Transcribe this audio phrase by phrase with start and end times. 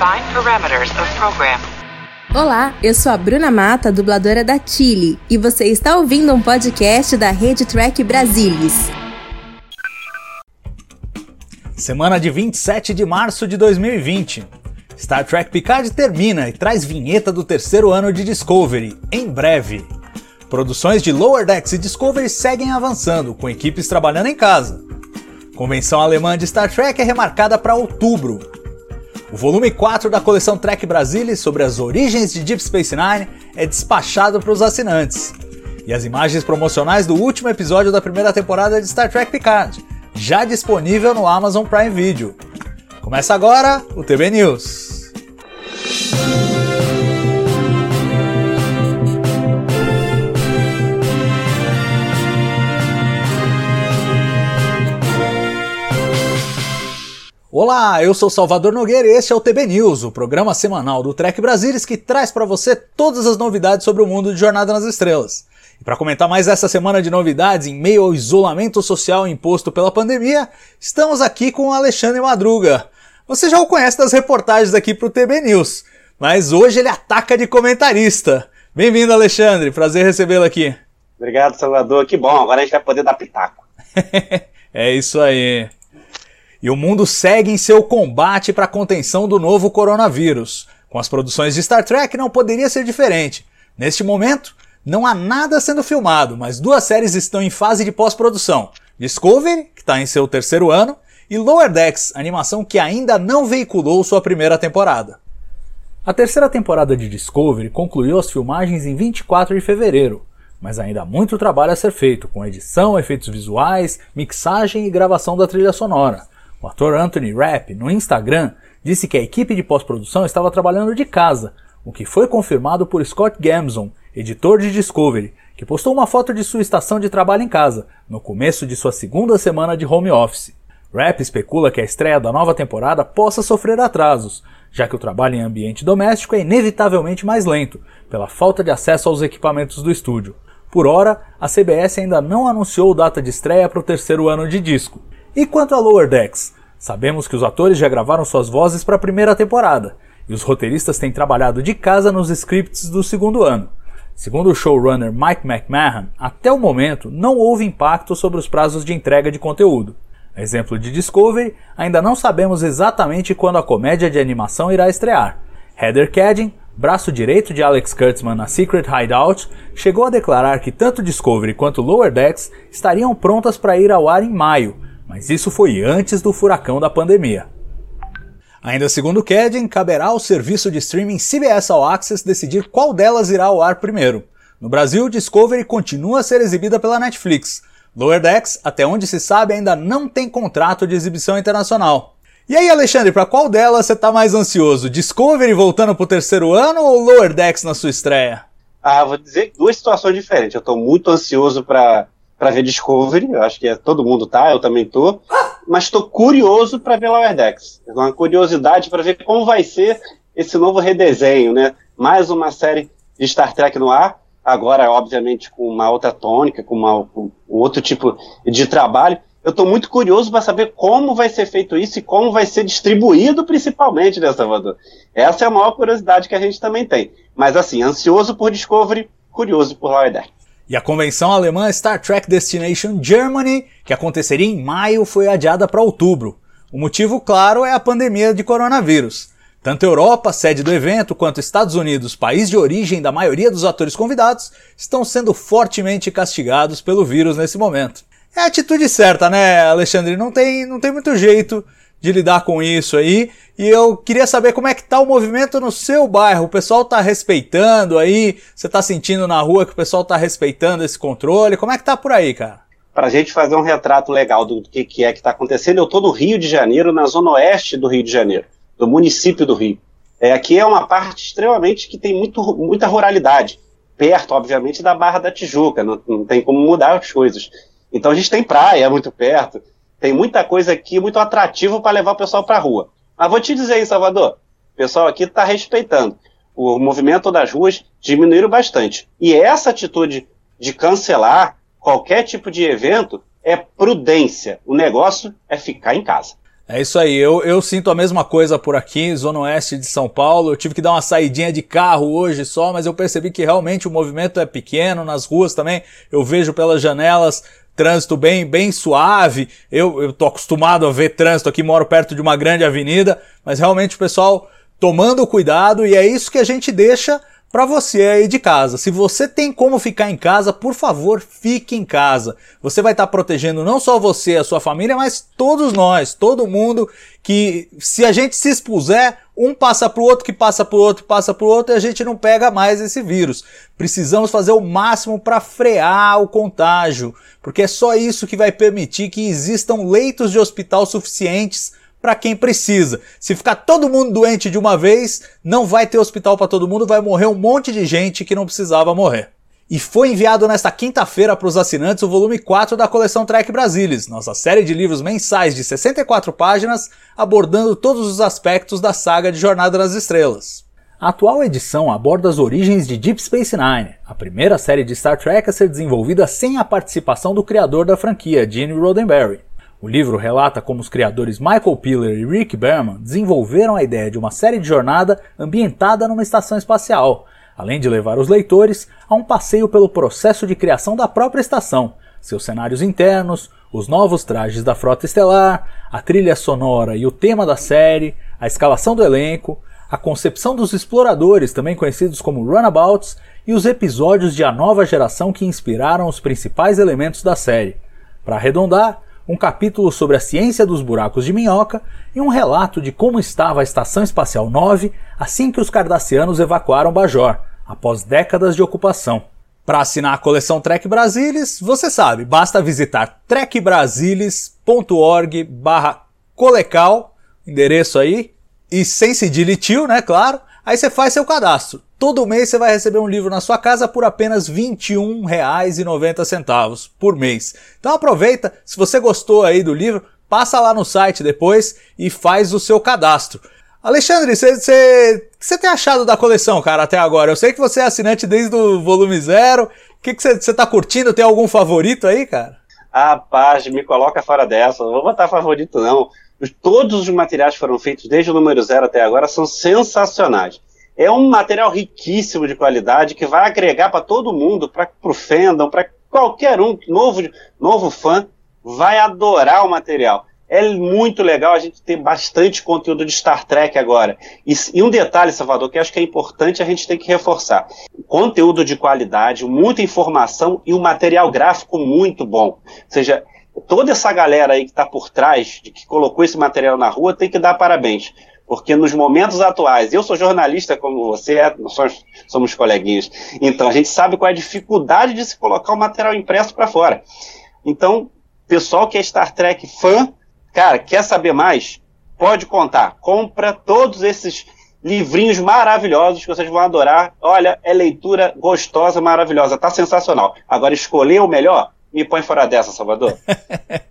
[0.00, 1.60] Define parameters of program.
[2.34, 7.18] Olá, eu sou a Bruna Mata, dubladora da Chile, e você está ouvindo um podcast
[7.18, 8.88] da Rede Track Brasilis.
[11.76, 14.46] Semana de 27 de março de 2020.
[14.96, 19.86] Star Trek Picard termina e traz vinheta do terceiro ano de Discovery, em breve.
[20.48, 24.82] Produções de Lower Decks e Discovery seguem avançando, com equipes trabalhando em casa.
[25.54, 28.59] Convenção alemã de Star Trek é remarcada para outubro.
[29.32, 33.64] O volume 4 da coleção Trek Brasilis sobre as origens de Deep Space Nine é
[33.64, 35.32] despachado para os assinantes.
[35.86, 39.84] E as imagens promocionais do último episódio da primeira temporada de Star Trek Picard,
[40.14, 42.34] já disponível no Amazon Prime Video.
[43.00, 45.12] Começa agora o TB News.
[57.52, 61.12] Olá, eu sou Salvador Nogueira e este é o TB News, o programa semanal do
[61.12, 64.84] Trek Brasilis que traz para você todas as novidades sobre o mundo de Jornada nas
[64.84, 65.48] Estrelas.
[65.80, 69.90] E para comentar mais essa semana de novidades em meio ao isolamento social imposto pela
[69.90, 70.48] pandemia,
[70.78, 72.88] estamos aqui com o Alexandre Madruga.
[73.26, 75.84] Você já o conhece das reportagens aqui para o TB News,
[76.20, 78.48] mas hoje ele ataca de comentarista.
[78.72, 80.72] Bem-vindo, Alexandre, prazer recebê-lo aqui.
[81.18, 82.06] Obrigado, Salvador.
[82.06, 83.64] Que bom, agora a gente vai poder dar pitaco.
[84.72, 85.68] é isso aí.
[86.62, 90.68] E o mundo segue em seu combate para a contenção do novo coronavírus.
[90.88, 93.46] Com as produções de Star Trek não poderia ser diferente.
[93.78, 98.70] Neste momento, não há nada sendo filmado, mas duas séries estão em fase de pós-produção:
[98.98, 100.96] Discovery, que está em seu terceiro ano,
[101.30, 105.20] e Lower Decks, animação que ainda não veiculou sua primeira temporada.
[106.04, 110.26] A terceira temporada de Discovery concluiu as filmagens em 24 de fevereiro,
[110.60, 115.36] mas ainda há muito trabalho a ser feito, com edição, efeitos visuais, mixagem e gravação
[115.36, 116.29] da trilha sonora.
[116.62, 118.52] O ator Anthony Rapp, no Instagram,
[118.84, 123.04] disse que a equipe de pós-produção estava trabalhando de casa, o que foi confirmado por
[123.06, 127.48] Scott Gamson, editor de Discovery, que postou uma foto de sua estação de trabalho em
[127.48, 130.54] casa, no começo de sua segunda semana de home office.
[130.94, 135.36] Rapp especula que a estreia da nova temporada possa sofrer atrasos, já que o trabalho
[135.36, 137.80] em ambiente doméstico é inevitavelmente mais lento,
[138.10, 140.36] pela falta de acesso aos equipamentos do estúdio.
[140.70, 144.60] Por hora, a CBS ainda não anunciou data de estreia para o terceiro ano de
[144.60, 145.00] disco.
[145.34, 146.54] E quanto a Lower Decks?
[146.76, 149.96] Sabemos que os atores já gravaram suas vozes para a primeira temporada,
[150.28, 153.68] e os roteiristas têm trabalhado de casa nos scripts do segundo ano.
[154.12, 158.92] Segundo o showrunner Mike McMahon, até o momento não houve impacto sobre os prazos de
[158.92, 159.94] entrega de conteúdo.
[160.34, 165.38] A exemplo de Discovery, ainda não sabemos exatamente quando a comédia de animação irá estrear.
[165.80, 171.04] Heather Cadden, braço direito de Alex Kurtzman na Secret Hideout, chegou a declarar que tanto
[171.04, 175.82] Discovery quanto Lower Decks estariam prontas para ir ao ar em maio, mas isso foi
[175.82, 177.48] antes do furacão da pandemia.
[178.62, 183.46] Ainda segundo Kedin, caberá ao serviço de streaming CBS All Access decidir qual delas irá
[183.46, 184.22] ao ar primeiro.
[184.60, 187.60] No Brasil, Discovery continua a ser exibida pela Netflix.
[187.96, 192.14] Lower Decks, até onde se sabe, ainda não tem contrato de exibição internacional.
[192.48, 194.88] E aí, Alexandre, para qual delas você está mais ansioso?
[194.88, 198.44] Discovery voltando para o terceiro ano ou Lower Decks na sua estreia?
[198.80, 200.54] Ah, vou dizer duas situações diferentes.
[200.54, 202.06] Eu estou muito ansioso para
[202.40, 205.20] para ver Discovery, eu acho que é, todo mundo tá, eu também tô,
[205.68, 207.82] mas estou curioso para ver Lower Decks.
[207.86, 210.00] Uma curiosidade para ver como vai ser
[210.34, 211.74] esse novo redesenho, né?
[211.94, 216.76] Mais uma série de Star Trek no ar, agora, obviamente, com uma outra tônica, com,
[216.76, 219.18] uma, com outro tipo de trabalho.
[219.44, 222.64] Eu estou muito curioso para saber como vai ser feito isso e como vai ser
[222.64, 224.78] distribuído, principalmente, né, Salvador?
[225.14, 227.12] Essa é a maior curiosidade que a gente também tem.
[227.36, 230.39] Mas, assim, ansioso por Discovery, curioso por Lower Decks.
[230.70, 235.82] E a convenção alemã Star Trek Destination Germany, que aconteceria em maio, foi adiada para
[235.82, 236.38] outubro.
[236.70, 239.30] O motivo, claro, é a pandemia de coronavírus.
[239.60, 243.96] Tanto Europa, sede do evento, quanto Estados Unidos, país de origem da maioria dos atores
[243.96, 248.04] convidados, estão sendo fortemente castigados pelo vírus nesse momento.
[248.36, 250.16] É a atitude certa, né, Alexandre?
[250.16, 251.64] Não tem, não tem muito jeito
[252.00, 253.30] de lidar com isso aí.
[253.58, 256.44] E eu queria saber como é que tá o movimento no seu bairro.
[256.44, 258.38] O pessoal tá respeitando aí?
[258.54, 261.56] Você tá sentindo na rua que o pessoal tá respeitando esse controle?
[261.56, 262.60] Como é que tá por aí, cara?
[262.94, 265.84] Para a gente fazer um retrato legal do que, que é que está acontecendo, eu
[265.84, 268.46] estou no Rio de Janeiro, na zona oeste do Rio de Janeiro,
[268.78, 269.78] do município do Rio.
[270.18, 273.60] É, aqui é uma parte extremamente que tem muito, muita ruralidade,
[273.96, 277.50] perto, obviamente, da Barra da Tijuca, não, não tem como mudar as coisas.
[277.92, 279.62] Então a gente tem praia muito perto,
[280.00, 282.88] tem muita coisa aqui muito atrativo para levar o pessoal para a rua.
[283.16, 284.38] Mas vou te dizer aí, Salvador,
[284.74, 286.18] o pessoal aqui está respeitando.
[286.56, 289.06] O movimento das ruas diminuiu bastante.
[289.20, 290.26] E essa atitude
[290.58, 294.58] de cancelar qualquer tipo de evento é prudência.
[294.64, 296.34] O negócio é ficar em casa.
[296.72, 300.08] É isso aí, eu, eu sinto a mesma coisa por aqui, Zona Oeste de São
[300.08, 300.52] Paulo.
[300.52, 303.88] Eu tive que dar uma saidinha de carro hoje só, mas eu percebi que realmente
[303.88, 305.82] o movimento é pequeno nas ruas também.
[306.12, 307.42] Eu vejo pelas janelas
[307.80, 309.48] trânsito bem, bem suave.
[309.72, 313.58] Eu, eu tô acostumado a ver trânsito aqui, moro perto de uma grande avenida, mas
[313.58, 317.18] realmente o pessoal tomando cuidado e é isso que a gente deixa
[317.50, 318.78] para você aí de casa.
[318.78, 322.36] Se você tem como ficar em casa, por favor, fique em casa.
[322.62, 326.46] Você vai estar tá protegendo não só você, a sua família, mas todos nós, todo
[326.46, 326.88] mundo
[327.22, 331.34] que se a gente se expuser, um passa pro outro, que passa pro outro, passa
[331.34, 333.44] pro outro e a gente não pega mais esse vírus.
[333.76, 339.10] Precisamos fazer o máximo para frear o contágio, porque é só isso que vai permitir
[339.10, 343.00] que existam leitos de hospital suficientes para quem precisa.
[343.18, 346.86] Se ficar todo mundo doente de uma vez, não vai ter hospital para todo mundo,
[346.86, 349.30] vai morrer um monte de gente que não precisava morrer.
[349.70, 354.08] E foi enviado nesta quinta-feira para os assinantes o volume 4 da coleção Trek Brasilis,
[354.08, 359.38] nossa série de livros mensais de 64 páginas, abordando todos os aspectos da saga de
[359.38, 360.64] Jornada nas Estrelas.
[361.00, 365.16] A atual edição aborda as origens de Deep Space Nine, a primeira série de Star
[365.16, 369.40] Trek a ser desenvolvida sem a participação do criador da franquia, Gene Roddenberry.
[369.82, 374.18] O livro relata como os criadores Michael Piller e Rick Berman desenvolveram a ideia de
[374.18, 377.24] uma série de jornada ambientada numa estação espacial,
[377.56, 381.94] além de levar os leitores a um passeio pelo processo de criação da própria estação,
[382.20, 387.46] seus cenários internos, os novos trajes da frota estelar, a trilha sonora e o tema
[387.46, 389.58] da série, a escalação do elenco,
[389.90, 393.16] a concepção dos exploradores, também conhecidos como runabouts,
[393.46, 397.78] e os episódios de A Nova Geração que inspiraram os principais elementos da série.
[398.22, 401.80] Para arredondar, um capítulo sobre a ciência dos buracos de minhoca
[402.14, 406.92] e um relato de como estava a Estação Espacial 9 assim que os cardassianos evacuaram
[406.92, 409.24] Bajor, após décadas de ocupação.
[409.64, 416.02] Para assinar a coleção Trek Brasilis, você sabe, basta visitar trekbrasilis.org barra
[416.34, 417.14] colecal,
[417.46, 418.32] endereço aí,
[418.70, 420.40] e sem cedilha tio, né, claro,
[420.70, 421.82] aí você faz seu cadastro.
[421.98, 427.16] Todo mês você vai receber um livro na sua casa por apenas R$ 21,90 por
[427.16, 427.56] mês.
[427.80, 432.54] Então aproveita, se você gostou aí do livro, passa lá no site depois e faz
[432.54, 433.40] o seu cadastro.
[433.82, 437.32] Alexandre, você tem achado da coleção, cara, até agora?
[437.32, 439.64] Eu sei que você é assinante desde o volume zero.
[439.64, 441.12] O que você tá curtindo?
[441.12, 442.60] Tem algum favorito aí, cara?
[442.92, 443.20] Ah,
[443.72, 444.84] me coloca fora dessa.
[444.84, 446.10] Não vou botar favorito, não.
[446.62, 450.60] Todos os materiais que foram feitos desde o número zero até agora são sensacionais.
[450.96, 455.68] É um material riquíssimo de qualidade que vai agregar para todo mundo, para o fandom,
[455.68, 457.22] para qualquer um novo,
[457.58, 458.26] novo fã,
[458.62, 460.26] vai adorar o material.
[460.48, 464.18] É muito legal a gente ter bastante conteúdo de Star Trek agora.
[464.44, 467.68] E, e, um detalhe, Salvador, que acho que é importante a gente tem que reforçar:
[468.08, 472.58] conteúdo de qualidade, muita informação e um material gráfico muito bom.
[472.58, 473.22] Ou seja,
[473.66, 477.14] toda essa galera aí que está por trás, de que colocou esse material na rua,
[477.14, 478.12] tem que dar parabéns.
[478.46, 483.08] Porque nos momentos atuais, eu sou jornalista como você, é, nós somos, somos coleguinhas,
[483.40, 486.66] então a gente sabe qual é a dificuldade de se colocar o material impresso para
[486.66, 487.04] fora.
[487.64, 488.10] Então,
[488.48, 490.12] pessoal que é Star Trek fã,
[490.52, 491.80] cara, quer saber mais?
[492.18, 492.96] Pode contar.
[493.00, 494.44] Compra todos esses
[494.82, 497.14] livrinhos maravilhosos que vocês vão adorar.
[497.20, 500.34] Olha, é leitura gostosa, maravilhosa, tá sensacional.
[500.48, 503.16] Agora escolher o melhor, me põe fora dessa, Salvador.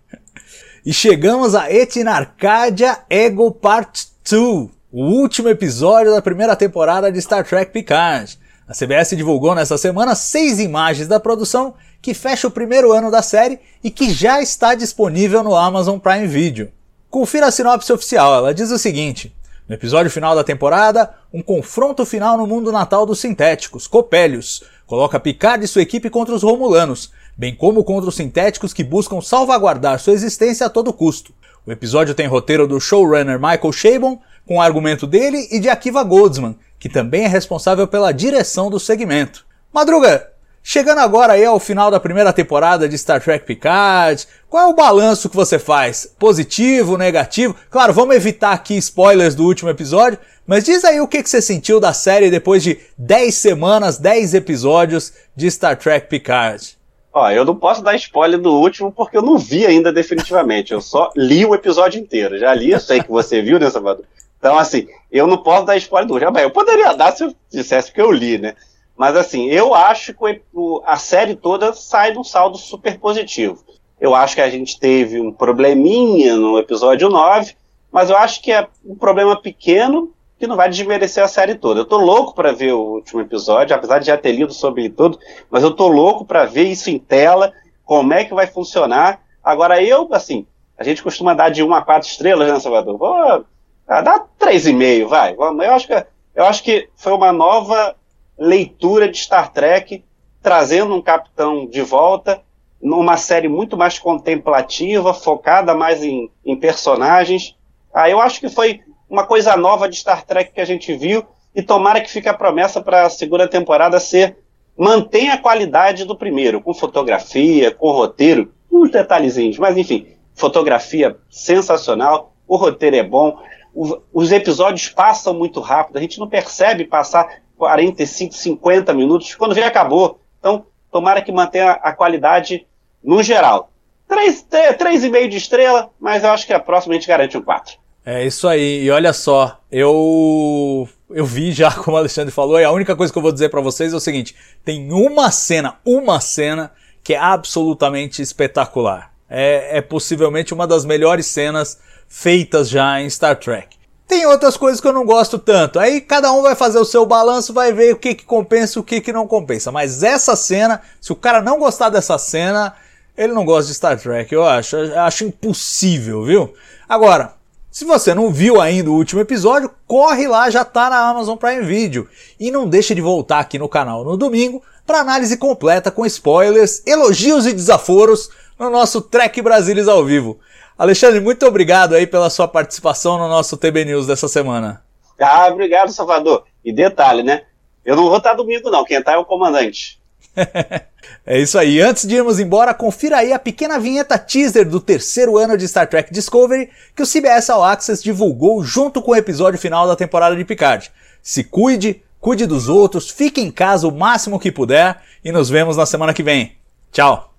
[0.85, 7.45] e chegamos a Etinarcadia Ego Part 2, o último episódio da primeira temporada de Star
[7.45, 8.39] Trek Picard.
[8.67, 13.21] A CBS divulgou nessa semana seis imagens da produção que fecha o primeiro ano da
[13.21, 16.71] série e que já está disponível no Amazon Prime Video.
[17.09, 19.35] Confira a sinopse oficial, ela diz o seguinte:
[19.67, 25.19] No episódio final da temporada, um confronto final no mundo natal dos sintéticos, Copélios, coloca
[25.19, 29.99] Picard e sua equipe contra os Romulanos, bem como contra os sintéticos que buscam salvaguardar
[29.99, 31.31] sua existência a todo custo.
[31.63, 36.57] O episódio tem roteiro do showrunner Michael Chabon, com argumento dele e de Akiva Goldsman,
[36.79, 39.45] que também é responsável pela direção do segmento.
[39.71, 40.31] Madruga,
[40.69, 44.75] chegando agora aí ao final da primeira temporada de Star Trek Picard, qual é o
[44.75, 46.05] balanço que você faz?
[46.19, 47.55] Positivo, negativo?
[47.71, 51.41] Claro, vamos evitar aqui spoilers do último episódio, mas diz aí o que, que você
[51.41, 56.77] sentiu da série depois de 10 semanas, 10 episódios de Star Trek Picard.
[57.11, 60.71] Ó, eu não posso dar spoiler do último porque eu não vi ainda definitivamente.
[60.71, 62.37] Eu só li o episódio inteiro.
[62.37, 64.05] Já li, eu sei que você viu, né, Salvador?
[64.37, 66.37] Então, assim, eu não posso dar spoiler do último.
[66.37, 68.53] Eu poderia dar se eu dissesse que eu li, né?
[68.99, 70.41] Mas, assim, eu acho que
[70.83, 73.63] a série toda sai de um saldo super positivo.
[73.97, 77.55] Eu acho que a gente teve um probleminha no episódio 9,
[77.89, 81.79] mas eu acho que é um problema pequeno que não vai desmerecer a série toda.
[81.79, 84.95] Eu tô louco para ver o último episódio, apesar de já ter lido sobre ele
[85.49, 87.53] mas eu tô louco para ver isso em tela,
[87.85, 89.21] como é que vai funcionar.
[89.41, 90.45] Agora eu, assim,
[90.77, 92.97] A gente costuma dar de 1 a 4 estrelas, né, Salvador?
[92.97, 93.45] Vou
[93.87, 95.35] ah, dar 3,5, vai.
[95.37, 97.95] Eu acho, que, eu acho que foi uma nova
[98.39, 100.03] leitura de Star Trek,
[100.41, 102.41] trazendo um capitão de volta,
[102.81, 107.57] numa série muito mais contemplativa, focada mais em, em personagens.
[107.93, 108.79] Ah, eu acho que foi
[109.09, 112.33] uma coisa nova de Star Trek que a gente viu, e tomara que fique a
[112.33, 114.37] promessa para a segunda temporada ser
[114.77, 122.33] mantém a qualidade do primeiro, com fotografia, com roteiro, uns detalhezinhos, mas enfim, fotografia sensacional,
[122.47, 123.37] o roteiro é bom,
[123.73, 129.53] o, os episódios passam muito rápido, a gente não percebe passar 45, 50 minutos, quando
[129.53, 130.21] vem acabou.
[130.39, 132.65] Então, tomara que mantenha a qualidade
[133.03, 133.69] no geral.
[134.09, 137.77] 3,5 de estrela, mas eu acho que a próxima a gente garante um 4.
[138.05, 142.63] É isso aí, e olha só, eu eu vi já, como o Alexandre falou, e
[142.63, 145.77] a única coisa que eu vou dizer para vocês é o seguinte: tem uma cena,
[145.85, 146.71] uma cena
[147.03, 149.11] que é absolutamente espetacular.
[149.29, 153.78] É, é possivelmente uma das melhores cenas feitas já em Star Trek.
[154.09, 155.79] Tem outras coisas que eu não gosto tanto.
[155.79, 158.81] Aí cada um vai fazer o seu balanço, vai ver o que, que compensa e
[158.81, 159.71] o que, que não compensa.
[159.71, 162.73] Mas essa cena, se o cara não gostar dessa cena,
[163.15, 164.77] ele não gosta de Star Trek, eu acho.
[164.77, 166.51] Eu acho impossível, viu?
[166.89, 167.35] Agora,
[167.69, 171.61] se você não viu ainda o último episódio, corre lá, já tá na Amazon Prime
[171.61, 172.09] Video.
[172.39, 176.81] E não deixe de voltar aqui no canal no domingo para análise completa com spoilers,
[176.83, 180.39] elogios e desaforos no nosso Trek Brasilis ao vivo.
[180.79, 184.81] Alexandre, muito obrigado aí pela sua participação no nosso TB News dessa semana.
[185.19, 186.45] Ah, obrigado, Salvador.
[186.63, 187.41] E detalhe, né?
[187.83, 189.99] Eu não vou estar domingo não, quem tá é o comandante.
[191.25, 191.81] é isso aí.
[191.81, 195.85] Antes de irmos embora, confira aí a pequena vinheta teaser do terceiro ano de Star
[195.85, 200.33] Trek Discovery que o CBS All Access divulgou junto com o episódio final da temporada
[200.33, 200.89] de Picard.
[201.21, 205.75] Se cuide, cuide dos outros, fique em casa o máximo que puder e nos vemos
[205.75, 206.55] na semana que vem.
[206.89, 207.33] Tchau!